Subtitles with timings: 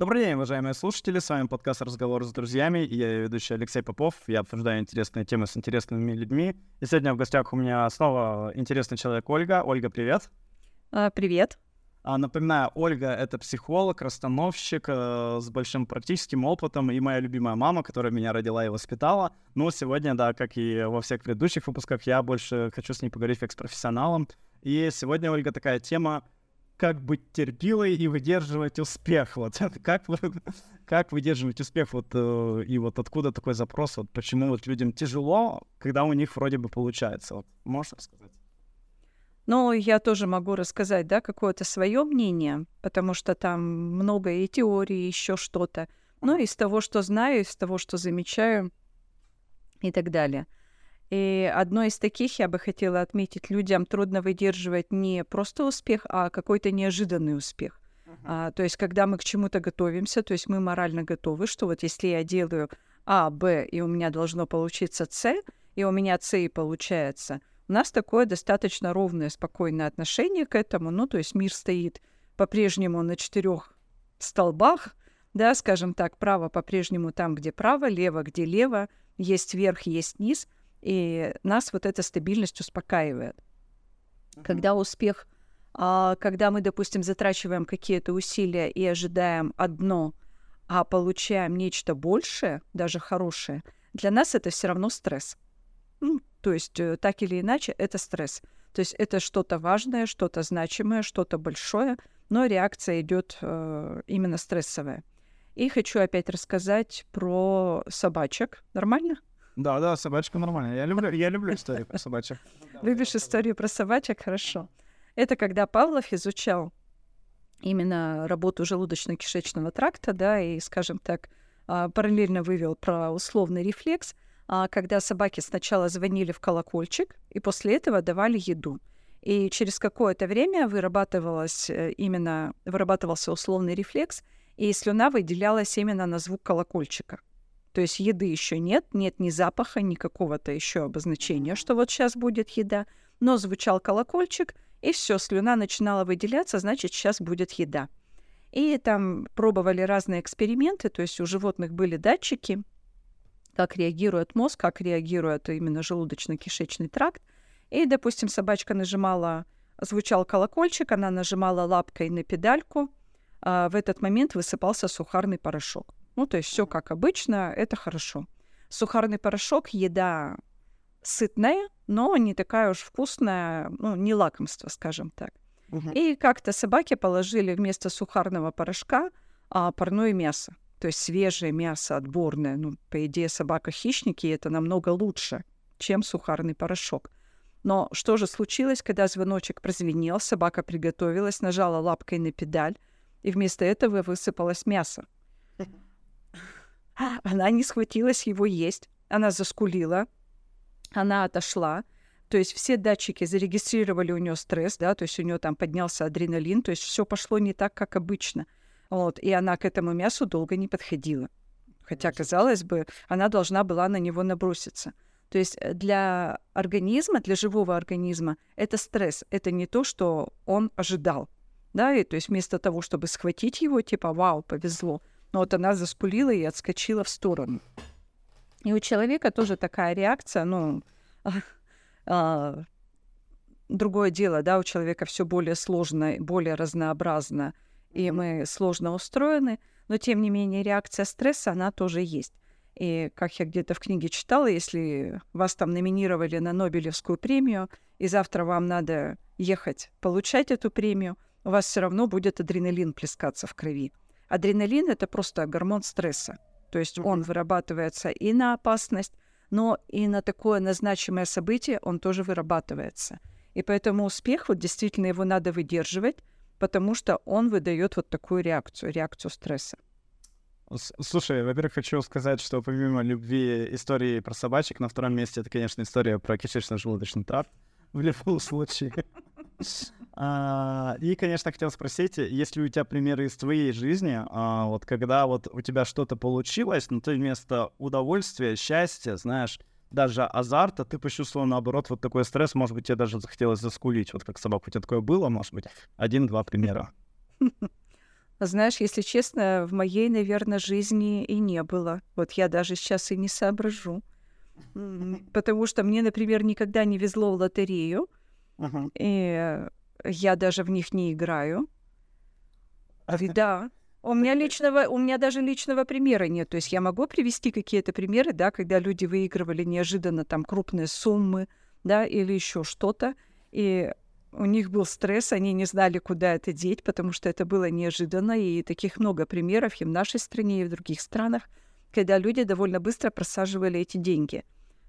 [0.00, 1.18] Добрый день, уважаемые слушатели.
[1.18, 2.78] С вами подкаст «Разговор с друзьями».
[2.78, 4.14] И я ведущий Алексей Попов.
[4.28, 6.56] Я обсуждаю интересные темы с интересными людьми.
[6.80, 9.62] И сегодня в гостях у меня снова интересный человек Ольга.
[9.62, 10.30] Ольга, привет.
[10.90, 11.58] А, привет.
[12.02, 17.82] А, напоминаю, Ольга— это психолог, расстановщик э, с большим практическим опытом и моя любимая мама,
[17.82, 19.32] которая меня родила и воспитала.
[19.54, 23.38] Но сегодня, да, как и во всех предыдущих выпусках, я больше хочу с ней поговорить
[23.38, 24.28] как с профессионалом.
[24.62, 26.22] И сегодня, Ольга, такая тема
[26.80, 29.36] как быть терпилой и выдерживать успех.
[29.36, 30.06] Вот как,
[30.86, 31.92] как выдерживать успех?
[31.92, 33.98] Вот, э, и вот откуда такой запрос?
[33.98, 37.34] Вот почему вот людям тяжело, когда у них вроде бы получается?
[37.34, 38.32] Вот, можешь рассказать?
[39.46, 43.60] Ну, я тоже могу рассказать, да, какое-то свое мнение, потому что там
[43.96, 45.86] много и теории, еще что-то.
[46.22, 48.72] Ну, из того, что знаю, из того, что замечаю
[49.82, 50.46] и так далее.
[51.10, 56.30] И одно из таких я бы хотела отметить, людям трудно выдерживать не просто успех, а
[56.30, 57.80] какой-то неожиданный успех.
[58.06, 58.16] Uh-huh.
[58.24, 61.82] А, то есть, когда мы к чему-то готовимся, то есть мы морально готовы, что вот
[61.82, 62.70] если я делаю
[63.06, 65.34] А, Б, и у меня должно получиться С,
[65.74, 70.92] и у меня С и получается, у нас такое достаточно ровное, спокойное отношение к этому.
[70.92, 72.00] Ну, то есть мир стоит
[72.36, 73.74] по-прежнему на четырех
[74.18, 74.94] столбах,
[75.34, 80.46] да, скажем так, право по-прежнему там, где право, лево, где лево, есть верх, есть низ—
[80.82, 83.36] и нас вот эта стабильность успокаивает.
[83.36, 84.42] Uh-huh.
[84.42, 85.26] Когда успех,
[85.74, 90.14] а, когда мы, допустим, затрачиваем какие-то усилия и ожидаем одно,
[90.66, 95.36] а получаем нечто большее, даже хорошее, для нас это все равно стресс.
[96.00, 98.40] Ну, то есть э, так или иначе это стресс.
[98.72, 101.96] То есть это что-то важное, что-то значимое, что-то большое,
[102.28, 105.02] но реакция идет э, именно стрессовая.
[105.56, 108.62] И хочу опять рассказать про собачек.
[108.72, 109.16] Нормально?
[109.62, 110.76] Да, да, собачка нормальная.
[110.76, 112.38] Я люблю, я люблю истории про собачек.
[112.82, 114.22] Любишь историю про собачек?
[114.22, 114.68] Хорошо.
[115.16, 116.72] Это когда Павлов изучал
[117.60, 121.28] именно работу желудочно-кишечного тракта, да, и, скажем так,
[121.66, 124.14] а, параллельно вывел про условный рефлекс,
[124.48, 128.80] а, когда собаки сначала звонили в колокольчик, и после этого давали еду.
[129.20, 134.22] И через какое-то время вырабатывалось э, именно, вырабатывался условный рефлекс,
[134.56, 137.20] и слюна выделялась именно на звук колокольчика.
[137.72, 142.16] То есть еды еще нет, нет ни запаха, ни какого-то еще обозначения, что вот сейчас
[142.16, 142.86] будет еда,
[143.20, 147.88] но звучал колокольчик, и все, слюна начинала выделяться, значит, сейчас будет еда.
[148.50, 152.62] И там пробовали разные эксперименты, то есть у животных были датчики,
[153.54, 157.22] как реагирует мозг, как реагирует именно желудочно-кишечный тракт.
[157.68, 159.44] И, допустим, собачка нажимала,
[159.80, 162.90] звучал колокольчик, она нажимала лапкой на педальку,
[163.42, 165.94] а в этот момент высыпался сухарный порошок.
[166.16, 168.26] Ну, то есть все как обычно, это хорошо.
[168.68, 170.36] Сухарный порошок, еда
[171.02, 175.32] сытная, но не такая уж вкусная, ну, не лакомство, скажем так.
[175.72, 175.90] Угу.
[175.94, 179.10] И как-то собаке положили вместо сухарного порошка
[179.48, 180.56] а, парное мясо.
[180.78, 182.56] То есть свежее мясо, отборное.
[182.56, 185.44] Ну, по идее, собака-хищники это намного лучше,
[185.78, 187.10] чем сухарный порошок.
[187.62, 192.76] Но что же случилось, когда звоночек прозвенел, собака приготовилась, нажала лапкой на педаль,
[193.22, 195.04] и вместо этого высыпалось мясо.
[197.22, 198.88] Она не схватилась его есть.
[199.08, 200.06] Она заскулила.
[200.92, 201.84] Она отошла.
[202.28, 206.04] То есть все датчики зарегистрировали у нее стресс, да, то есть у нее там поднялся
[206.04, 208.46] адреналин, то есть все пошло не так, как обычно.
[208.88, 211.28] Вот, и она к этому мясу долго не подходила.
[211.82, 214.92] Хотя, казалось бы, она должна была на него наброситься.
[215.28, 220.70] То есть э, для организма, для живого организма, это стресс, это не то, что он
[220.76, 221.28] ожидал.
[221.72, 225.02] Да, и то есть вместо того, чтобы схватить его, типа, вау, повезло,
[225.32, 227.60] но вот она заскулила и отскочила в сторону.
[228.64, 230.82] И у человека тоже такая реакция, ну,
[232.06, 232.64] а,
[233.68, 237.54] другое дело, да, у человека все более сложно, более разнообразно,
[237.90, 239.58] и мы сложно устроены,
[239.88, 242.34] но тем не менее реакция стресса, она тоже есть.
[242.76, 247.68] И как я где-то в книге читала, если вас там номинировали на Нобелевскую премию,
[247.98, 253.46] и завтра вам надо ехать получать эту премию, у вас все равно будет адреналин плескаться
[253.46, 253.92] в крови.
[254.30, 256.38] Адреналин— это просто гормон стресса.
[256.70, 259.12] То есть он вырабатывается и на опасность,
[259.50, 263.18] но и на такое назначимое событие он тоже вырабатывается.
[263.54, 266.18] И поэтому успех, вот действительно его надо выдерживать,
[266.60, 269.76] потому что он выдает вот такую реакцию, реакцию стресса.
[271.00, 275.82] Слушай, во-первых, хочу сказать, что помимо любви истории про собачек, на втором месте это, конечно,
[275.82, 277.50] история про кишечно-желудочный тракт
[277.92, 278.92] в любом случае.
[280.22, 284.84] А, и, конечно, хотел спросить, есть ли у тебя примеры из твоей жизни, а, вот
[284.84, 289.58] когда вот у тебя что-то получилось, но ты вместо удовольствия, счастья, знаешь,
[289.90, 294.22] даже азарта, ты почувствовал, наоборот, вот такой стресс, может быть, тебе даже захотелось заскулить, вот
[294.22, 295.64] как собака у тебя такое было, может быть,
[295.96, 296.90] один-два примера.
[298.40, 302.02] Знаешь, если честно, в моей, наверное, жизни и не было.
[302.14, 304.02] Вот я даже сейчас и не соображу.
[305.32, 308.10] Потому что мне, например, никогда не везло в лотерею,
[308.98, 309.66] и
[310.04, 311.68] я даже в них не играю.
[313.18, 313.70] И да,
[314.02, 316.48] у меня личного, у меня даже личного примера нет.
[316.48, 321.48] То есть я могу привести какие-то примеры, да, когда люди выигрывали неожиданно там крупные суммы,
[321.84, 323.14] да, или еще что-то,
[323.52, 323.92] и
[324.32, 328.38] у них был стресс, они не знали, куда это деть, потому что это было неожиданно,
[328.38, 331.48] и таких много примеров и в нашей стране, и в других странах,
[331.92, 334.44] когда люди довольно быстро просаживали эти деньги.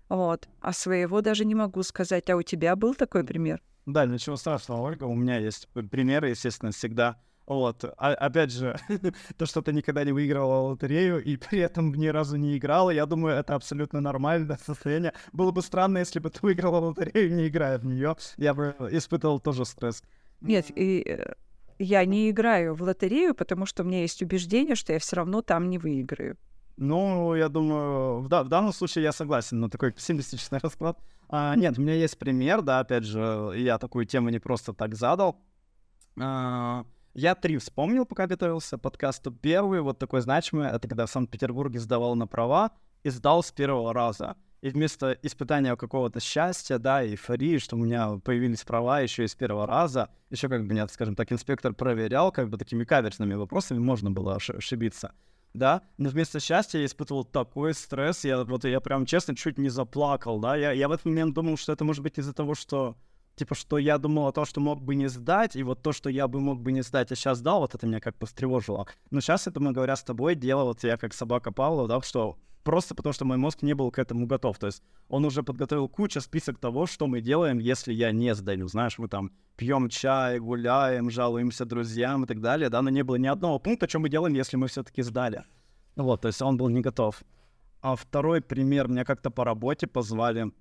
[0.10, 0.48] Вот.
[0.60, 2.30] А своего даже не могу сказать.
[2.30, 3.62] А у тебя был такой пример?
[3.86, 5.06] Да, ничего страшного, Ольга.
[5.06, 7.18] У меня есть примеры, естественно, всегда.
[7.48, 7.84] Вот.
[7.98, 8.78] А- опять же,
[9.38, 13.06] то, что ты никогда не выигрывала лотерею и при этом ни разу не играла, я
[13.06, 15.14] думаю, это абсолютно нормальное состояние.
[15.34, 18.16] Было бы странно, если бы ты выиграла лотерею, не играя в нее.
[18.38, 20.04] Я бы испытывал тоже стресс.
[20.40, 21.34] Нет, и э,
[21.78, 25.42] я не играю в лотерею, потому что у меня есть убеждение, что я все равно
[25.42, 26.38] там не выиграю.
[26.82, 30.98] Ну, я думаю, да- в данном случае я согласен, но такой пессимистичный расклад.
[31.30, 34.96] А, нет, у меня есть пример, да, опять же, я такую тему не просто так
[34.96, 35.40] задал.
[36.20, 36.84] А,
[37.14, 39.32] я три вспомнил, пока готовился к подкасту.
[39.32, 42.72] Первый, вот такой значимый, это когда в Санкт-Петербурге сдавал на права
[43.04, 44.36] и сдал с первого раза.
[44.62, 49.36] И вместо испытания какого-то счастья, да, эйфории, что у меня появились права еще и с
[49.36, 53.78] первого раза, еще как бы меня, скажем так, инспектор проверял, как бы такими каверзными вопросами
[53.78, 55.14] можно было ош- ошибиться
[55.54, 59.70] да, но вместо счастья я испытывал такой стресс, я вот я прям честно чуть не
[59.70, 62.96] заплакал, да, я, я в этот момент думал, что это может быть из-за того, что
[63.36, 66.10] типа, что я думал о том, что мог бы не сдать, и вот то, что
[66.10, 68.86] я бы мог бы не сдать, а сейчас сдал, вот это меня как бы встревожило.
[69.10, 72.38] Но сейчас, я думаю, говоря с тобой, дело вот я как собака Павла, да, что
[72.64, 74.58] просто потому, что мой мозг не был к этому готов.
[74.60, 78.68] То есть он уже подготовил кучу список того, что мы делаем, если я не сдаю.
[78.68, 83.16] Знаешь, мы там пьем чай, гуляем, жалуемся друзьям и так далее, да, но не было
[83.16, 85.44] ни одного пункта, что мы делаем, если мы все-таки сдали.
[85.96, 87.22] Вот, то есть он был не готов.
[87.82, 90.52] А второй пример, меня как-то по работе позвали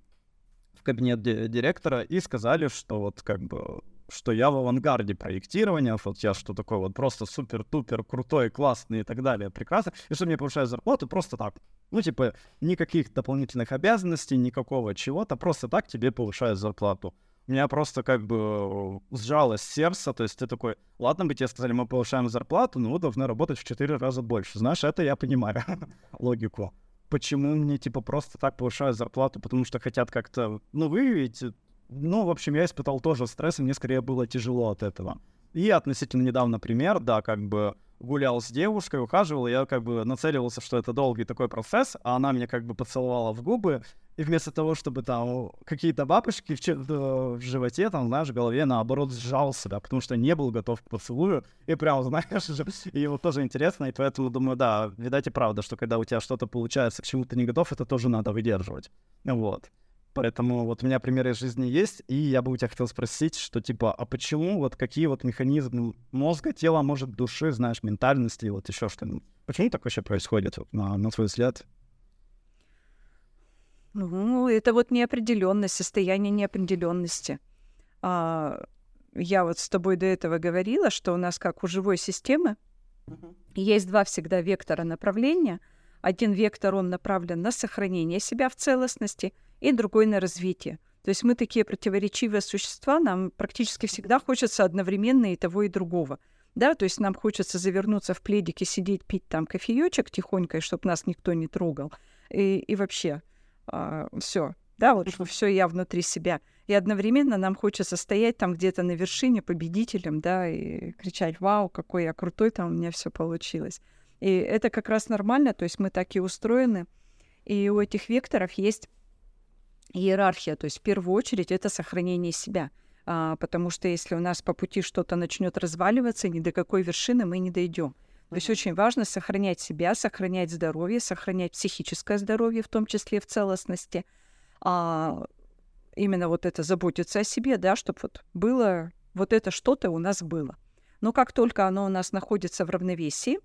[0.74, 5.96] в кабинет ди- директора и сказали, что вот как бы что я в авангарде проектирования,
[6.04, 10.26] вот я что такое вот просто супер-тупер крутой, классный и так далее, прекрасно, и что
[10.26, 11.54] мне повышают зарплату просто так.
[11.90, 17.14] Ну, типа, никаких дополнительных обязанностей, никакого чего-то, просто так тебе повышают зарплату.
[17.46, 21.72] У меня просто как бы сжалось сердце, то есть ты такой, ладно бы тебе сказали,
[21.72, 24.58] мы повышаем зарплату, но вы должны работать в 4 раза больше.
[24.58, 25.64] Знаешь, это я понимаю,
[26.18, 26.72] логику.
[27.08, 31.42] Почему мне, типа, просто так повышают зарплату, потому что хотят как-то, ну, выявить
[31.90, 35.18] ну, в общем, я испытал тоже стресс, и мне скорее было тяжело от этого.
[35.52, 40.60] И относительно недавно пример, да, как бы гулял с девушкой, ухаживал, я как бы нацеливался,
[40.60, 43.82] что это долгий такой процесс, а она меня как бы поцеловала в губы,
[44.16, 48.64] и вместо того, чтобы там какие-то бабочки в, в- в животе, там, знаешь, в голове,
[48.64, 53.06] наоборот, сжал себя, потому что не был готов к поцелую, и прям, знаешь, же, и
[53.06, 56.46] вот тоже интересно, и поэтому думаю, да, видать и правда, что когда у тебя что-то
[56.46, 58.90] получается, к чему ты не готов, это тоже надо выдерживать.
[59.24, 59.70] Вот.
[60.12, 63.36] Поэтому вот у меня примеры из жизни есть, и я бы у тебя хотел спросить,
[63.36, 68.68] что типа, а почему, вот какие вот механизмы мозга, тела, может, души, знаешь, ментальности, вот
[68.68, 69.22] еще что-нибудь.
[69.46, 71.64] Почему так вообще происходит, на, на твой взгляд?
[73.94, 77.38] Ну, это вот неопределенность, состояние неопределенности.
[78.02, 78.64] А,
[79.14, 82.56] я вот с тобой до этого говорила, что у нас как у живой системы
[83.54, 85.60] есть два всегда вектора направления.
[86.00, 90.78] Один вектор, он направлен на сохранение себя в целостности, и другой на развитие.
[91.02, 96.18] То есть мы такие противоречивые существа, нам практически всегда хочется одновременно и того, и другого.
[96.54, 100.88] Да, то есть нам хочется завернуться в пледик и сидеть, пить там кофеечек тихонько, чтобы
[100.88, 101.92] нас никто не трогал.
[102.28, 103.22] И, и вообще,
[104.18, 104.54] все.
[104.76, 106.40] Да, вот все я внутри себя.
[106.66, 112.04] И одновременно нам хочется стоять там где-то на вершине победителем, да, и кричать, вау, какой
[112.04, 113.80] я крутой, там у меня все получилось.
[114.20, 116.86] И это как раз нормально, то есть мы так и устроены.
[117.44, 118.88] И у этих векторов есть
[119.92, 122.70] иерархия, то есть в первую очередь это сохранение себя.
[123.06, 127.26] А, потому что если у нас по пути что-то начнет разваливаться, ни до какой вершины
[127.26, 127.94] мы не дойдем.
[128.28, 133.26] То есть очень важно сохранять себя, сохранять здоровье, сохранять психическое здоровье, в том числе в
[133.26, 134.04] целостности.
[134.60, 135.24] А,
[135.96, 140.22] именно вот это заботиться о себе, да, чтобы вот было, вот это что-то у нас
[140.22, 140.56] было.
[141.00, 143.40] Но как только оно у нас находится в равновесии,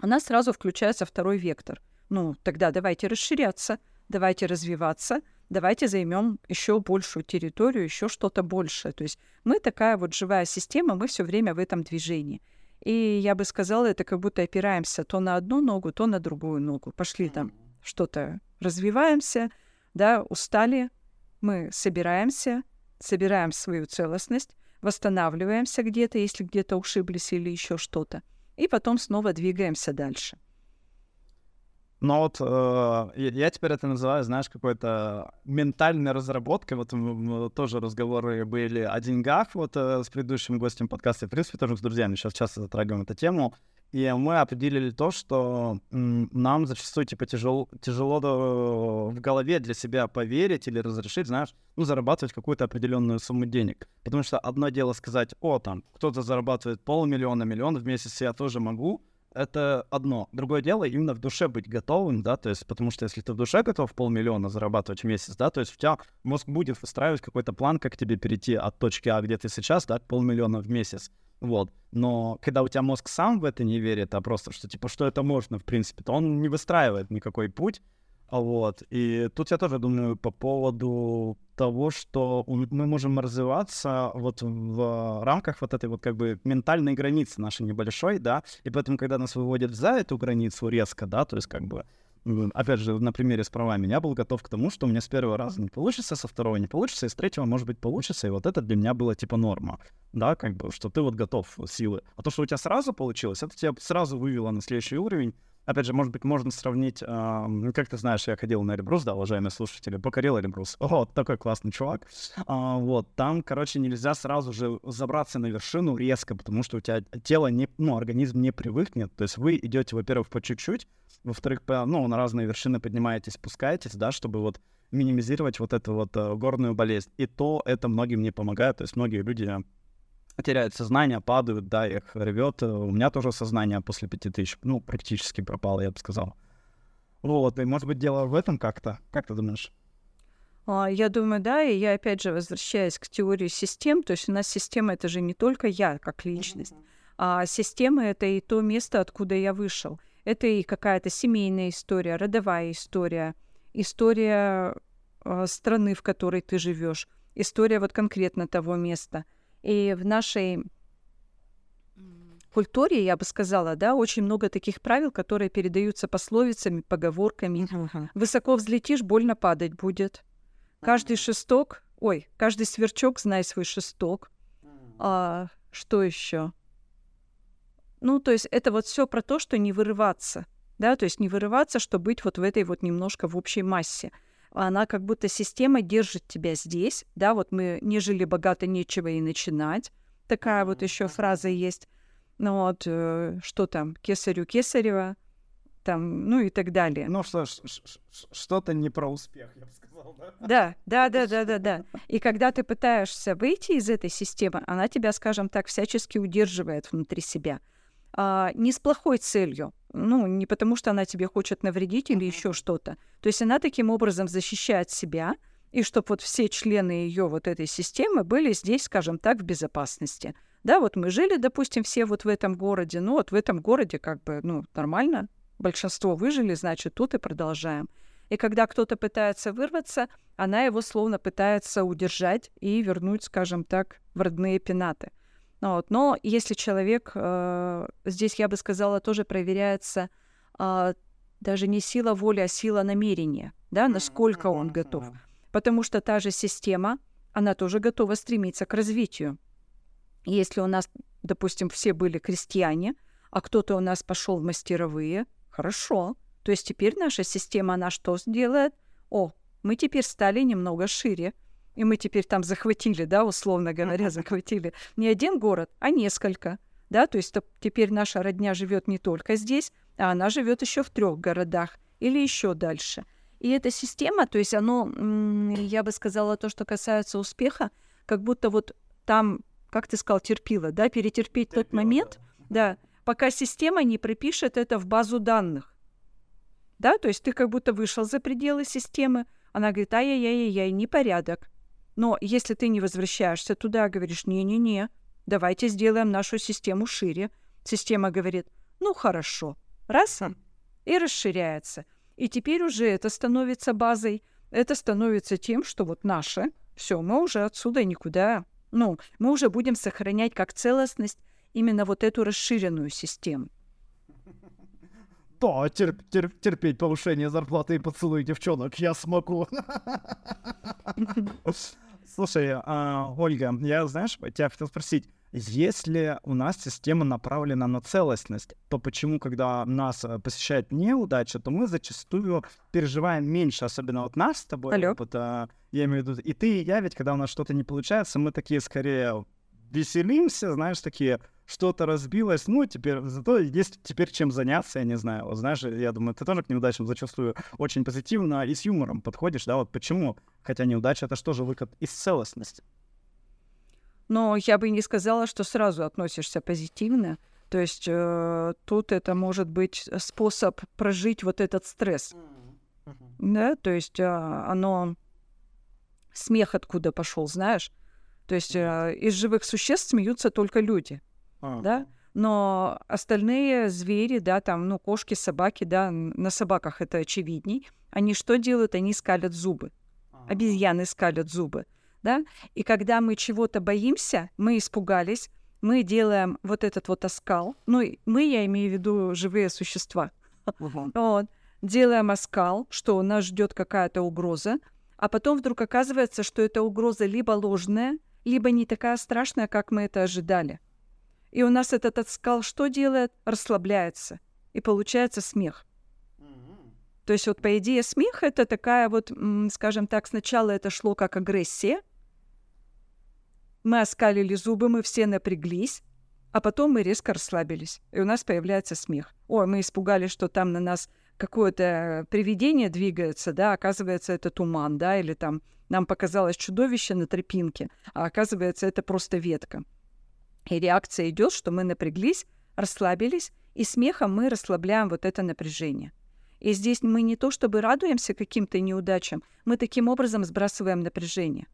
[0.00, 1.82] у нас сразу включается второй вектор.
[2.08, 8.92] Ну, тогда давайте расширяться, давайте развиваться, давайте займем еще большую территорию, еще что-то большее.
[8.92, 12.42] То есть мы такая вот живая система, мы все время в этом движении.
[12.84, 16.60] И я бы сказала, это как будто опираемся то на одну ногу, то на другую
[16.60, 16.92] ногу.
[16.92, 17.52] Пошли там
[17.82, 19.50] что-то развиваемся,
[19.94, 20.90] да, устали,
[21.40, 22.62] мы собираемся,
[22.98, 28.22] собираем свою целостность, восстанавливаемся где-то, если где-то ушиблись или еще что-то.
[28.56, 30.36] и потом снова двигаемся дальше.
[32.00, 36.76] Но вот э, я теперь это называю, знаешь, какой-то ментальной разработкой.
[36.76, 41.76] Вот тоже разговоры были о деньгах вот э, с предыдущим гостем подкаста, в принципе, тоже
[41.76, 43.52] с друзьями сейчас часто затрагиваем эту тему.
[43.90, 50.06] И мы определили то, что нам зачастую типа тяжело, тяжело э, в голове для себя
[50.08, 53.88] поверить или разрешить, знаешь, ну, зарабатывать какую-то определенную сумму денег.
[54.04, 58.60] Потому что одно дело сказать, о, там, кто-то зарабатывает полмиллиона, миллион в месяц, я тоже
[58.60, 59.02] могу,
[59.34, 60.28] это одно.
[60.32, 63.36] Другое дело именно в душе быть готовым, да, то есть, потому что если ты в
[63.36, 67.52] душе готов полмиллиона зарабатывать в месяц, да, то есть у тебя мозг будет выстраивать какой-то
[67.52, 71.10] план, как тебе перейти от точки А, где ты сейчас, да, к полмиллиона в месяц.
[71.40, 71.72] Вот.
[71.92, 75.06] Но когда у тебя мозг сам в это не верит, а просто что типа, что
[75.06, 77.80] это можно, в принципе, то он не выстраивает никакой путь.
[78.30, 78.82] Вот.
[78.90, 85.60] И тут я тоже думаю по поводу того, что мы можем развиваться вот в рамках
[85.60, 89.74] вот этой вот как бы ментальной границы нашей небольшой, да, и поэтому, когда нас выводят
[89.74, 91.84] за эту границу резко, да, то есть как бы
[92.54, 95.08] опять же, на примере с правами, я был готов к тому, что у меня с
[95.08, 98.30] первого раза не получится, со второго не получится, и с третьего, может быть, получится, и
[98.30, 99.78] вот это для меня было типа норма,
[100.12, 102.02] да, как бы, что ты вот готов силы.
[102.16, 105.34] А то, что у тебя сразу получилось, это тебя сразу вывело на следующий уровень,
[105.68, 109.14] Опять же, может быть, можно сравнить, э, как ты знаешь, я ходил на Эльбрус, да,
[109.14, 110.76] уважаемые слушатели, покорил Эльбрус.
[110.80, 112.06] О, такой классный чувак.
[112.46, 117.02] А, вот, там, короче, нельзя сразу же забраться на вершину резко, потому что у тебя
[117.22, 119.14] тело, не, ну, организм не привыкнет.
[119.14, 120.88] То есть вы идете, во-первых, по чуть-чуть,
[121.22, 126.16] во-вторых, по, ну, на разные вершины поднимаетесь, спускаетесь, да, чтобы вот минимизировать вот эту вот
[126.16, 127.10] uh, горную болезнь.
[127.18, 128.78] И то это многим не помогает.
[128.78, 129.54] То есть многие люди
[130.42, 132.62] теряют сознание, падают, да, их рвет.
[132.62, 136.34] У меня тоже сознание после пяти тысяч, ну, практически пропало, я бы сказал.
[137.22, 138.98] Вот, и может быть дело в этом как-то?
[139.10, 139.72] Как ты думаешь?
[140.66, 144.32] А, я думаю, да, и я опять же возвращаюсь к теории систем, то есть у
[144.32, 146.74] нас система это же не только я как личность,
[147.16, 149.98] а система это и то место, откуда я вышел.
[150.24, 153.34] Это и какая-то семейная история, родовая история,
[153.72, 154.74] история
[155.24, 159.24] э, страны, в которой ты живешь, история вот конкретно того места–
[159.62, 160.64] и в нашей
[162.52, 167.68] культуре, я бы сказала, да, очень много таких правил, которые передаются пословицами, поговорками.
[168.14, 170.24] Высоко взлетишь, больно падать будет.
[170.80, 174.30] Каждый шесток, ой, каждый сверчок, знай свой шесток.
[174.98, 176.52] А, что еще?
[178.00, 180.46] Ну, то есть это вот все про то, что не вырываться,
[180.78, 184.12] да, то есть не вырываться, что быть вот в этой вот немножко в общей массе
[184.62, 189.20] она как будто система держит тебя здесь, да, вот мы не жили богато, нечего и
[189.20, 189.92] начинать.
[190.26, 191.88] Такая вот еще фраза есть.
[192.38, 195.16] Ну вот, э, что там, кесарю кесарева,
[195.82, 197.08] там, ну и так далее.
[197.08, 200.34] Ну что, что-то не про успех, я бы сказал, да?
[200.40, 201.84] Да, да, да, да, да, да.
[202.08, 207.22] И когда ты пытаешься выйти из этой системы, она тебя, скажем так, всячески удерживает внутри
[207.22, 207.60] себя.
[208.12, 212.52] А, не с плохой целью, ну, не потому что она тебе хочет навредить или еще
[212.52, 212.96] что-то.
[213.20, 215.34] То есть она таким образом защищает себя,
[215.72, 220.34] и чтобы вот все члены ее вот этой системы были здесь, скажем так, в безопасности.
[220.64, 223.98] Да, вот мы жили, допустим, все вот в этом городе, ну вот в этом городе
[223.98, 225.28] как бы, ну, нормально,
[225.58, 227.88] большинство выжили, значит, тут и продолжаем.
[228.28, 234.20] И когда кто-то пытается вырваться, она его словно пытается удержать и вернуть, скажем так, в
[234.20, 235.10] родные пенаты.
[235.60, 235.90] Ну вот.
[235.90, 240.10] Но если человек, э, здесь я бы сказала, тоже проверяется
[240.58, 240.94] э,
[241.40, 245.10] даже не сила воли, а сила намерения, да, насколько он готов.
[245.52, 246.98] Потому что та же система,
[247.32, 249.38] она тоже готова стремиться к развитию.
[250.24, 250.88] Если у нас,
[251.22, 252.94] допустим, все были крестьяне,
[253.30, 256.16] а кто-то у нас пошел в мастеровые, хорошо.
[256.42, 258.74] То есть теперь наша система, она что сделает?
[259.10, 261.34] О, мы теперь стали немного шире
[261.78, 266.58] и мы теперь там захватили, да, условно говоря, захватили не один город, а несколько,
[266.90, 270.90] да, то есть теперь наша родня живет не только здесь, а она живет еще в
[270.90, 273.04] трех городах или еще дальше.
[273.38, 274.90] И эта система, то есть оно,
[275.54, 277.70] я бы сказала, то, что касается успеха,
[278.06, 282.18] как будто вот там, как ты сказал, терпила, да, перетерпеть терпила, тот момент,
[282.48, 282.74] да.
[282.74, 285.76] да, пока система не пропишет это в базу данных.
[286.80, 291.48] Да, то есть ты как будто вышел за пределы системы, она говорит, ай-яй-яй-яй, непорядок.
[291.98, 294.88] Но если ты не возвращаешься туда, говоришь, не-не-не,
[295.26, 297.28] давайте сделаем нашу систему шире.
[297.64, 298.46] Система говорит,
[298.78, 299.56] ну хорошо,
[299.88, 300.22] раз,
[300.84, 301.86] и расширяется.
[302.14, 307.42] И теперь уже это становится базой, это становится тем, что вот наше, все, мы уже
[307.42, 311.18] отсюда никуда, ну, мы уже будем сохранять как целостность
[311.52, 313.48] именно вот эту расширенную систему.
[315.40, 319.48] Да, терп, терп, терпеть повышение зарплаты и поцелуй девчонок я смогу.
[322.18, 328.56] Слушай, а, Ольга, я, знаешь, тебя хотел спросить, если у нас система направлена на целостность,
[328.68, 334.38] то почему, когда нас э, посещает неудача, то мы зачастую переживаем меньше, особенно вот нас
[334.38, 334.90] с тобой, Алло.
[334.90, 337.62] опыта, я имею в виду, и ты, и я, ведь когда у нас что-то не
[337.62, 339.24] получается, мы такие скорее
[339.70, 345.24] веселимся, знаешь, такие, что-то разбилось, ну, теперь, зато есть теперь чем заняться, я не знаю.
[345.24, 349.46] Вот знаешь, я думаю, ты тоже к неудачам зачастую очень позитивно и с юмором подходишь,
[349.46, 350.18] да, вот почему?
[350.42, 352.62] Хотя неудача— это что же выход из целостности?
[354.08, 357.16] Но я бы не сказала, что сразу относишься позитивно.
[357.48, 362.14] То есть э, тут это может быть способ прожить вот этот стресс.
[363.18, 364.96] Да, то есть э, оно...
[366.12, 367.70] Смех откуда пошел, знаешь?
[368.26, 371.00] То есть э, из живых существ смеются только люди,
[371.40, 371.86] А, да?
[372.14, 377.68] Но остальные звери, да, там, ну, кошки, собаки, да, на собаках это очевидней.
[377.90, 378.74] Они что делают?
[378.74, 379.70] Они скалят зубы.
[380.28, 381.66] обезьяны скалят зубы,
[382.02, 382.24] да?
[382.54, 385.30] И когда мы чего-то боимся, мы испугались,
[385.60, 390.12] мы делаем вот этот вот оскал, ну, мы, я имею в виду живые существа,
[390.94, 391.26] вот,
[391.62, 394.58] делаем оскал, что нас ждет какая-то угроза,
[394.96, 399.82] а потом вдруг оказывается, что эта угроза либо ложная, либо не такая страшная, как мы
[399.82, 400.60] это ожидали.
[401.30, 403.12] И у нас этот оскал что делает?
[403.24, 404.20] Расслабляется.
[404.52, 405.66] И получается смех.
[407.04, 409.10] То есть вот по идее смех это такая вот,
[409.50, 411.80] скажем так, сначала это шло как агрессия.
[413.62, 415.82] Мы оскалили зубы, мы все напряглись,
[416.32, 419.14] а потом мы резко расслабились, и у нас появляется смех.
[419.26, 424.98] Ой, мы испугались, что там на нас какое-то привидение двигается, да, оказывается, это туман, да,
[424.98, 429.62] или там нам показалось чудовище на тропинке, а оказывается, это просто ветка.
[430.48, 432.26] И реакция идет, что мы напряглись,
[432.56, 435.92] расслабились, и смехом мы расслабляем вот это напряжение.
[436.40, 441.46] И здесь мы не то чтобы радуемся каким-то неудачам, мы таким образом сбрасываем напряжение.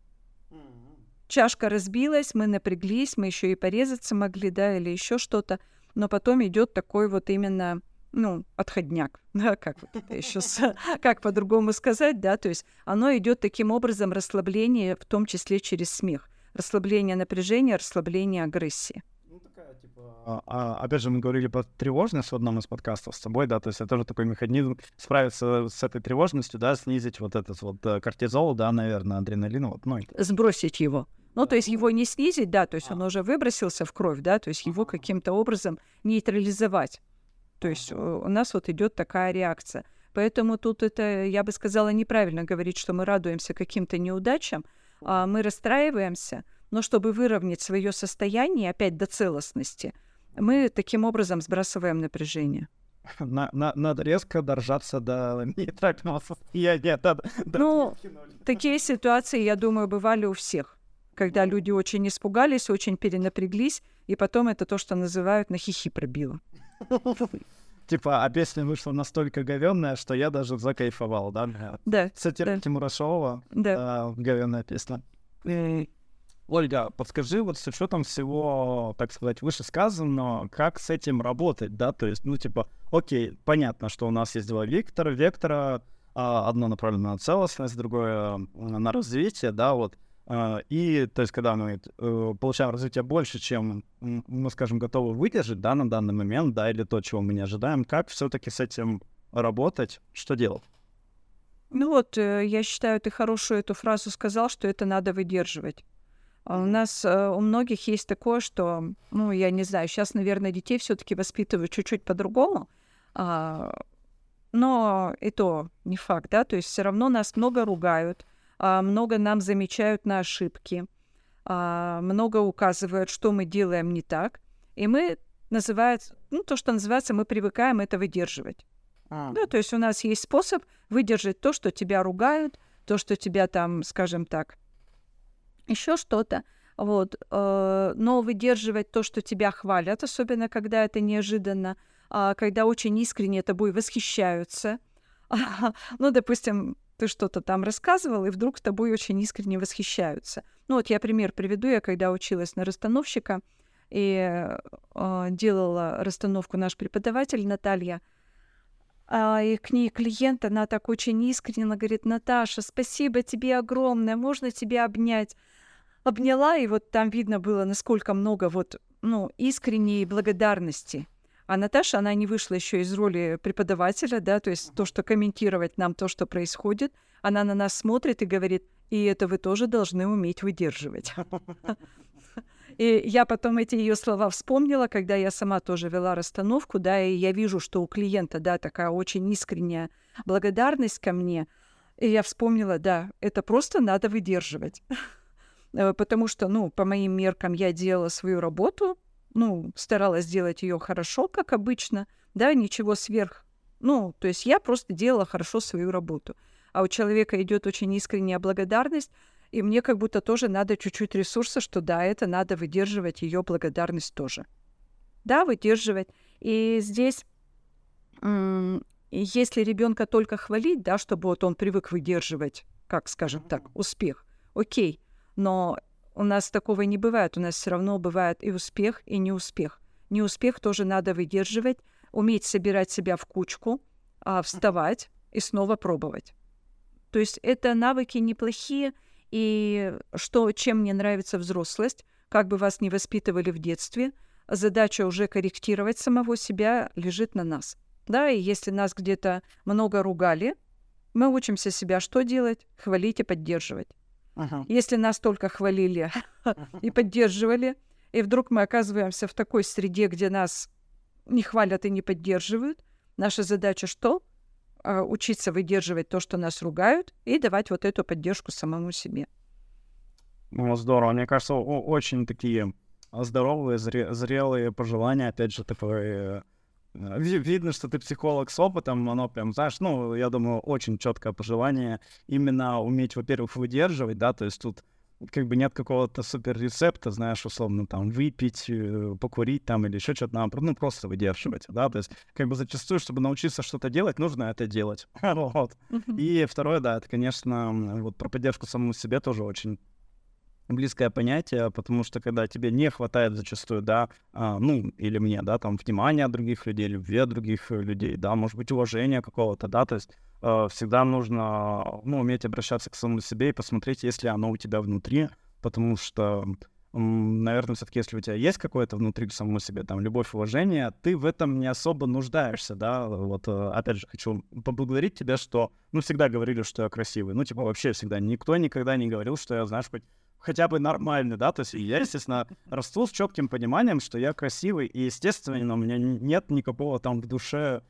[1.26, 5.58] Чашка разбилась, мы напряглись, мы еще и порезаться могли, да, или еще что-то,
[5.94, 7.80] но потом идет такой вот именно,
[8.12, 10.40] ну, отходняк, да, как вот это еще,
[11.00, 15.90] как по-другому сказать, да, то есть оно идет таким образом расслабление, в том числе через
[15.90, 19.02] смех, расслабление напряжения, расслабление агрессии.
[19.28, 20.02] Ну, такая, типа...
[20.26, 23.60] А, а, опять же, мы говорили про тревожность в одном из подкастов с тобой, да,
[23.60, 27.84] то есть это тоже такой механизм справиться с этой тревожностью, да, снизить вот этот вот
[27.84, 31.06] э, кортизол, да, наверное, адреналин, вот, ну, сбросить его.
[31.34, 34.38] Ну, то есть его не снизить, да, то есть он уже выбросился в кровь, да,
[34.38, 37.02] то есть его каким-то образом нейтрализовать.
[37.58, 39.84] То есть у нас вот идет такая реакция.
[40.12, 44.64] Поэтому тут это, я бы сказала, неправильно говорить, что мы радуемся каким-то неудачам,
[45.02, 49.92] а мы расстраиваемся, но чтобы выровнять свое состояние опять до целостности,
[50.36, 52.68] мы таким образом сбрасываем напряжение.
[53.20, 57.96] на- на- надо резко доржаться до нейтрального состояния, да, до Ну.
[58.44, 60.78] Такие ситуации, я думаю, бывали у всех,
[61.14, 66.40] когда люди очень испугались, очень перенапряглись, и потом это то, что называют на хихи пробило.
[67.86, 71.78] Типа, а песня вышла настолько говенная, что я даже закайфовал, да?
[71.84, 72.58] Да, Кстати, Да.
[72.58, 74.12] Тимурашова, да.
[74.16, 75.02] говенная песня.
[76.46, 81.92] Ольга, подскажи, вот с учетом всего, так сказать, вышесказанного, как с этим работать, да?
[81.92, 85.10] То есть, ну, типа, окей, понятно, что у нас есть два вектора.
[85.10, 85.82] Вектора
[86.14, 89.96] а, одно направлено на целостность, другое м, на развитие, да, вот.
[90.26, 95.60] А, И, то есть, когда мы э, получаем развитие больше, чем мы, скажем, готовы выдержать,
[95.60, 99.02] да, на данный момент, да, или то, чего мы не ожидаем, как все-таки с этим
[99.32, 100.64] работать, что делать?
[101.70, 105.84] Ну вот, э, я считаю, ты хорошую эту фразу сказал, что это надо выдерживать.
[106.44, 110.52] А у нас, э, у многих есть такое, что, ну, я не знаю, сейчас, наверное,
[110.52, 112.68] детей все-таки воспитывают чуть-чуть по-другому,
[113.14, 113.72] а,
[114.52, 118.26] но и то не факт, да, то есть все равно нас много ругают,
[118.58, 120.86] много нам замечают на ошибки,
[121.44, 124.40] а, много указывают, что мы делаем не так,
[124.76, 125.18] и мы
[125.50, 128.64] называют, ну, то, что называется, мы привыкаем это выдерживать.
[129.10, 133.46] Да, то есть у нас есть способ выдержать то, что тебя ругают, то, что тебя
[133.46, 134.56] там, скажем так,
[135.66, 136.42] еще что-то.
[136.76, 137.14] Вот.
[137.30, 141.76] э, Но выдерживать то, что тебя хвалят, особенно когда это неожиданно,
[142.10, 144.78] а, когда очень искренне тобой восхищаются.
[145.98, 150.42] Ну, допустим, ты что-то там рассказывал, и вдруг тобой очень искренне восхищаются.
[150.68, 151.68] Ну, вот я пример приведу.
[151.68, 153.40] Я когда училась на расстановщика
[153.90, 154.48] и
[154.94, 158.00] э, делала расстановку наш преподаватель Наталья,
[159.06, 164.50] а, и к ней клиент, она так очень искренне говорит, Наташа, спасибо тебе огромное, можно
[164.50, 165.36] тебя обнять?
[166.04, 171.06] Обняла, и вот там видно было, насколько много вот, ну, искренней благодарности.
[171.46, 175.76] А Наташа, она не вышла еще из роли преподавателя, да, то есть то, что комментировать
[175.76, 180.06] нам то, что происходит, она на нас смотрит и говорит, и это вы тоже должны
[180.06, 181.14] уметь выдерживать.
[182.78, 187.14] И я потом эти ее слова вспомнила, когда я сама тоже вела расстановку, да, и
[187.14, 189.90] я вижу, что у клиента, да, такая очень искренняя
[190.26, 191.46] благодарность ко мне.
[191.98, 194.82] И я вспомнила, да, это просто надо выдерживать.
[195.76, 198.96] Э, потому что, ну, по моим меркам я делала свою работу,
[199.34, 203.44] ну, старалась сделать ее хорошо, как обычно, да, ничего сверх.
[203.80, 206.36] Ну, то есть я просто делала хорошо свою работу.
[206.72, 209.10] А у человека идет очень искренняя благодарность,
[209.50, 214.14] и мне как будто тоже надо чуть-чуть ресурса, что да, это надо выдерживать ее благодарность
[214.14, 214.46] тоже.
[215.24, 216.08] Да, выдерживать.
[216.40, 217.24] И здесь,
[219.10, 225.00] если ребенка только хвалить, да, чтобы вот он привык выдерживать, как скажем так, успех, окей,
[225.36, 225.78] но
[226.14, 227.36] у нас такого не бывает.
[227.36, 229.80] У нас все равно бывает и успех, и неуспех.
[230.10, 231.78] Неуспех тоже надо выдерживать,
[232.12, 233.82] уметь собирать себя в кучку,
[234.20, 236.34] а вставать и снова пробовать.
[237.10, 238.92] То есть это навыки неплохие,
[239.30, 244.12] и что, чем мне нравится взрослость, как бы вас ни воспитывали в детстве,
[244.48, 247.76] задача уже корректировать самого себя лежит на нас.
[248.06, 250.54] Да, и если нас где-то много ругали,
[251.14, 252.66] мы учимся себя что делать?
[252.76, 253.88] Хвалить и поддерживать.
[254.36, 254.64] Ага.
[254.68, 256.10] Если нас только хвалили
[256.82, 257.76] и поддерживали,
[258.12, 260.68] и вдруг мы оказываемся в такой среде, где нас
[261.26, 262.84] не хвалят и не поддерживают,
[263.16, 264.22] наша задача что?
[264.82, 269.26] А, учиться выдерживать то, что нас ругают, и давать вот эту поддержку самому себе.
[270.50, 271.12] Ну, здорово.
[271.12, 272.74] Мне кажется, очень такие
[273.12, 276.42] здоровые, зрелые пожелания, опять же, такое Э,
[276.94, 282.00] видно, что ты психолог с опытом, оно прям, знаешь, ну, я думаю, очень четкое пожелание
[282.28, 284.84] именно уметь, во-первых, выдерживать, да, то есть тут
[285.30, 290.14] как бы нет какого-то супер рецепта, знаешь, условно, там, выпить, э, покурить там или еще
[290.14, 294.18] что-то, надо, ну, просто выдерживать, да, то есть как бы зачастую, чтобы научиться что-то делать,
[294.18, 295.76] нужно это делать, вот.
[296.16, 299.78] И второе, да, это, конечно, вот про поддержку самому себе тоже очень
[300.68, 305.58] близкое понятие, потому что когда тебе не хватает зачастую, да, а, ну, или мне, да,
[305.58, 310.10] там, внимания других людей, любви других людей, да, может быть, уважения какого-то, да, то есть
[310.42, 314.80] э, всегда нужно, ну, уметь обращаться к самому себе и посмотреть, если оно у тебя
[314.80, 315.28] внутри,
[315.60, 316.46] потому что,
[316.92, 321.16] наверное, все-таки, если у тебя есть какое-то внутри к самому себе, там, любовь, уважение, ты
[321.16, 326.00] в этом не особо нуждаешься, да, вот, э, опять же, хочу поблагодарить тебя, что, ну,
[326.00, 329.66] всегда говорили, что я красивый, ну, типа, вообще всегда, никто никогда не говорил, что я,
[329.66, 330.02] знаешь, хоть
[330.44, 334.86] хотя бы нормальный, да, то есть я, естественно, расту с четким пониманием, что я красивый,
[334.86, 337.82] и, естественно, у меня нет никакого там в душе,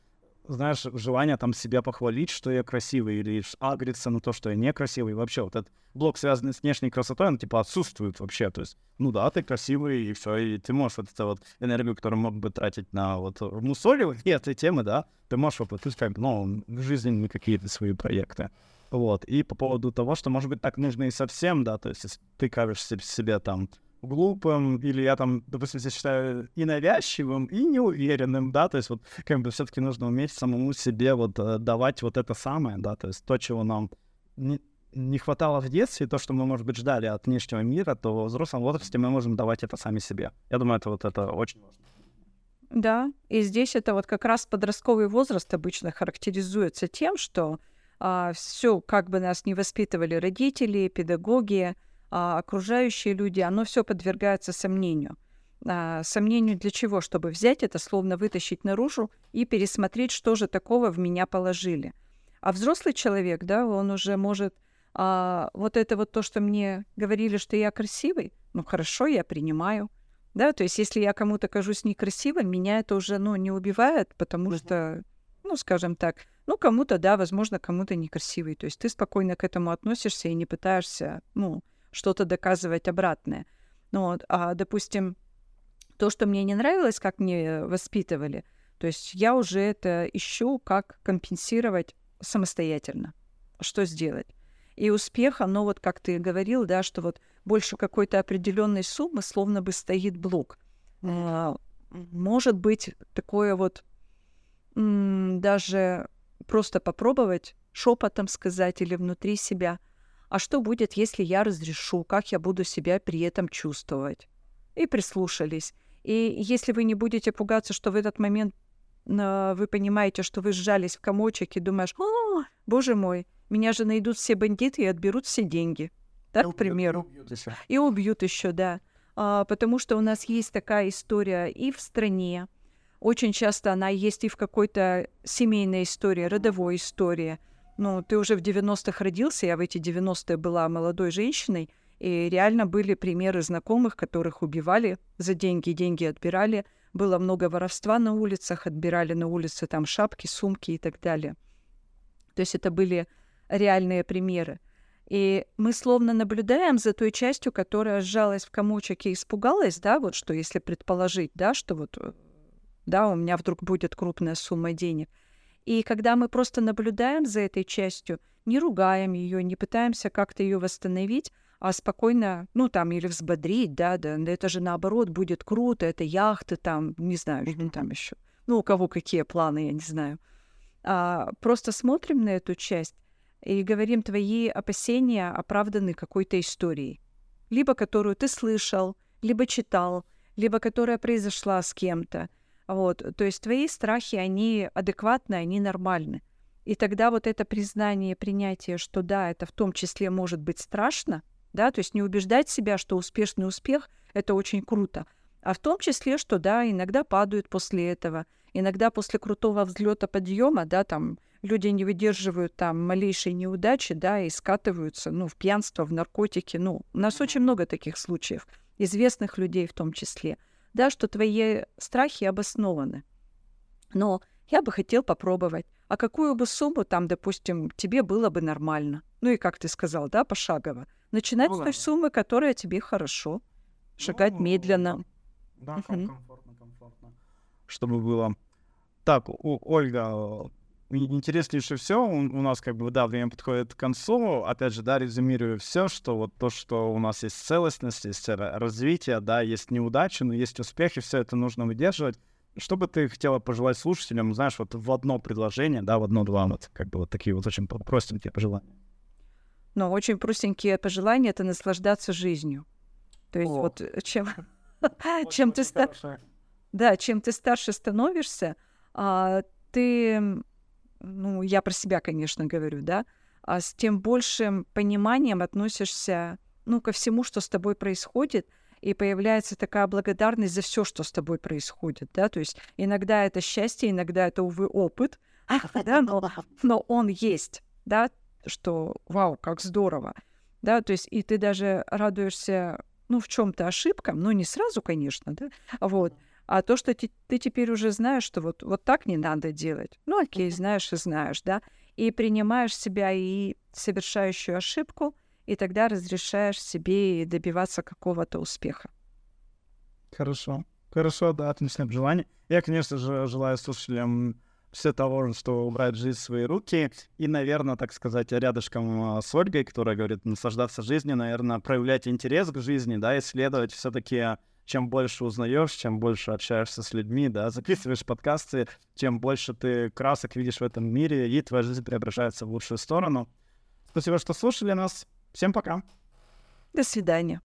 [0.47, 5.14] знаешь, желания там себя похвалить, что я красивый, или агриться на то, что я некрасивый,
[5.14, 9.11] вообще вот этот блок, связанный с внешней красотой, он, типа, отсутствует вообще, то есть, ну
[9.11, 12.51] да, ты красивый, и все, и ты можешь вот эту вот энергию, которую мог бы
[12.51, 17.93] тратить на вот мусоливание этой темы, да, ты можешь воплотить, как, ну, жизненные какие-то свои
[17.93, 18.51] проекты.
[18.95, 19.25] Вот.
[19.25, 22.21] И по поводу того, что, может быть, так нужно и совсем, да, то есть если
[22.39, 23.69] ты кажешься себе там
[24.03, 29.03] глупым, или я там, допустим, себя считаю и навязчивым, и неуверенным, да, то есть вот
[29.25, 33.09] как бы все-таки нужно уметь самому себе вот э, давать вот это самое, да, то
[33.09, 33.91] есть то, чего нам
[34.37, 34.61] не,
[34.93, 38.27] не хватало в детстве, то, что мы, может быть, ждали от внешнего мира, то в
[38.27, 40.31] взрослом возрасте мы можем давать это сами себе.
[40.51, 41.85] Я думаю, это вот это очень важно.
[42.71, 47.59] Да, и здесь это вот как раз подростковый возраст обычно характеризуется тем, что
[47.99, 51.75] а, все, как бы нас не воспитывали родители, педагоги,
[52.11, 55.17] а, окружающие люди, оно все подвергается сомнению.
[55.67, 57.01] А, сомнению для чего?
[57.01, 61.95] Чтобы взять это, словно вытащить наружу и пересмотреть, что же такого в меня положили.
[62.41, 64.55] А взрослый человек, да, он уже может
[64.93, 69.91] а, вот это вот то, что мне говорили, что я красивый, ну хорошо, я принимаю.
[70.35, 74.53] Да, то есть если я кому-то кажусь некрасивым, меня это уже, ну, не убивает, потому
[74.57, 75.05] что,
[75.45, 78.55] ну, скажем так, ну, кому-то, да, возможно, кому-то некрасивый.
[78.55, 83.47] То есть ты спокойно к этому относишься и не пытаешься, ну, что-то доказывать обратное.
[83.93, 85.17] Ну, вот, а, допустим,
[85.97, 88.45] то, что мне не нравилось, как мне воспитывали,
[88.79, 93.15] то есть я уже это ищу, как компенсировать самостоятельно.
[93.61, 94.27] Что сделать?
[94.77, 99.63] И успех, оно вот, как ты говорил, да, что вот больше какой-то определенной суммы словно
[99.63, 100.59] бы стоит блок.
[101.03, 101.57] А,
[101.91, 103.85] может быть такое вот
[104.75, 106.09] даже
[106.47, 109.79] просто попробовать шепотом сказать или внутри себя,
[110.29, 114.29] а что будет, если я разрешу, как я буду себя при этом чувствовать?
[114.75, 115.75] И прислушались.
[116.03, 118.55] И если вы не будете пугаться, что в этот момент
[119.07, 123.85] э, вы понимаете, что вы сжались в комочек и думаешь, о, боже мой, меня же
[123.85, 125.92] найдут все бандиты и отберут все деньги.
[126.33, 127.03] Так, к примеру.
[127.03, 127.57] И убьют еще.
[127.68, 128.81] И убьют еще, да.
[129.16, 132.49] А, потому что у нас есть такая история и в стране,
[133.05, 137.38] очень часто она есть и в какой-то семейной истории, родовой истории.
[137.77, 142.64] Ну, ты уже в 90-х родился, я в эти 90-е была молодой женщиной, и реально
[142.64, 146.64] были примеры знакомых, которых убивали за деньги, деньги отбирали.
[146.95, 151.35] Было много воровства на улицах, отбирали на улице там шапки, сумки и так далее.
[152.35, 153.07] То есть это были
[153.51, 154.61] реальные примеры.
[155.11, 160.14] И мы словно наблюдаем за той частью, которая сжалась в комочек и испугалась, да, вот
[160.14, 162.12] что если предположить, да, что вот, э,
[162.87, 165.09] да, у меня вдруг будет крупная сумма денег.
[165.64, 170.59] И когда мы просто наблюдаем за этой частью, не ругаем ее, не пытаемся как-то ее
[170.59, 176.05] восстановить, а спокойно, ну, там, или взбодрить, да, да, это же наоборот будет круто, это
[176.05, 178.16] яхты там, не знаю, что там еще.
[178.47, 180.18] Ну, у кого какие планы, я не знаю.
[180.83, 182.94] А, просто смотрим на эту часть
[183.42, 187.01] и говорим, твои опасения оправданы какой-то историей,
[187.49, 190.05] либо которую ты слышал, либо читал,
[190.37, 192.29] либо которая произошла с кем-то.
[192.66, 196.22] Вот, то есть твои страхи, они адекватны, они нормальны.
[196.64, 201.22] И тогда вот это признание, принятие, что да, это в том числе может быть страшно,
[201.53, 205.07] да, то есть не убеждать себя, что успешный успех— это очень круто,
[205.42, 208.24] а в том числе, что да, иногда падают после этого,
[208.55, 214.31] иногда после крутого взлета подъема, да, там люди не выдерживают там малейшей неудачи, да, и
[214.31, 218.48] скатываются, ну, в пьянство, в наркотики, ну, у нас очень много таких случаев,
[218.79, 220.38] известных людей в том числе,
[220.75, 223.05] да, что твои страхи обоснованы.
[223.95, 225.67] Но я бы хотел попробовать.
[225.89, 229.03] А какую бы сумму там, допустим, тебе было бы нормально?
[229.21, 230.87] Ну и как ты сказал, да, пошагово.
[231.13, 231.79] Начинать ну, с той да.
[231.79, 233.41] суммы, которая тебе хорошо.
[233.97, 235.05] Шагать ну, медленно.
[235.57, 235.83] Да, угу.
[235.85, 237.13] комфортно, комфортно.
[237.67, 238.35] Чтобы было.
[239.05, 240.51] Так, у, Ольга,
[240.90, 242.05] интереснейшее все.
[242.05, 244.44] У, нас как бы, да, время подходит к концу.
[244.44, 249.20] Опять же, да, резюмирую все, что вот то, что у нас есть целостность, есть развитие,
[249.20, 252.18] да, есть неудачи, но есть успехи, все это нужно выдерживать.
[252.57, 256.70] Что бы ты хотела пожелать слушателям, знаешь, вот в одно предложение, да, в одно-два, вот
[256.73, 258.77] как бы вот такие вот очень простенькие пожелания?
[259.75, 262.64] Ну, очень простенькие пожелания— это наслаждаться жизнью.
[263.33, 263.62] То есть О.
[263.62, 264.29] вот э, чем,
[265.31, 266.20] чем ты старше...
[266.70, 268.57] Да, чем ты старше становишься,
[268.92, 270.42] а, ты
[271.05, 273.05] ну, я про себя, конечно, говорю, да,
[273.43, 278.49] а с тем большим пониманием относишься, ну, ко всему, что с тобой происходит,
[278.81, 283.40] и появляется такая благодарность за все, что с тобой происходит, да, то есть иногда это
[283.40, 285.19] счастье, иногда это, увы, опыт,
[285.85, 286.31] да, но,
[286.62, 288.11] но он есть, да,
[288.47, 290.14] что, вау, как здорово,
[290.61, 295.33] да, то есть и ты даже радуешься, ну, в чем-то ошибкам, ну, не сразу, конечно,
[295.33, 295.49] да,
[295.81, 296.14] вот,
[296.47, 299.99] а то, что ты, ты теперь уже знаешь, что вот, вот так не надо делать.
[300.07, 301.63] Ну, окей, знаешь и знаешь, да.
[301.97, 305.15] И принимаешь себя и совершающую ошибку,
[305.47, 308.91] и тогда разрешаешь себе добиваться какого-то успеха.
[310.17, 310.65] Хорошо.
[310.91, 312.27] Хорошо, да, отличное желание.
[312.49, 316.91] Я, конечно же, желаю слушателям все того, что убрать жизнь в свои руки.
[317.17, 322.51] И, наверное, так сказать, рядышком а, с Ольгой, которая говорит наслаждаться жизнью, наверное, проявлять интерес
[322.51, 328.05] к жизни, да, исследовать все-таки чем больше узнаешь, чем больше общаешься с людьми, да, записываешь
[328.05, 332.79] подкасты, тем больше ты красок видишь в этом мире, и твоя жизнь преображается в лучшую
[332.79, 333.29] сторону.
[333.90, 335.07] Спасибо, что слушали нас.
[335.33, 335.83] Всем пока.
[336.72, 337.40] До свидания.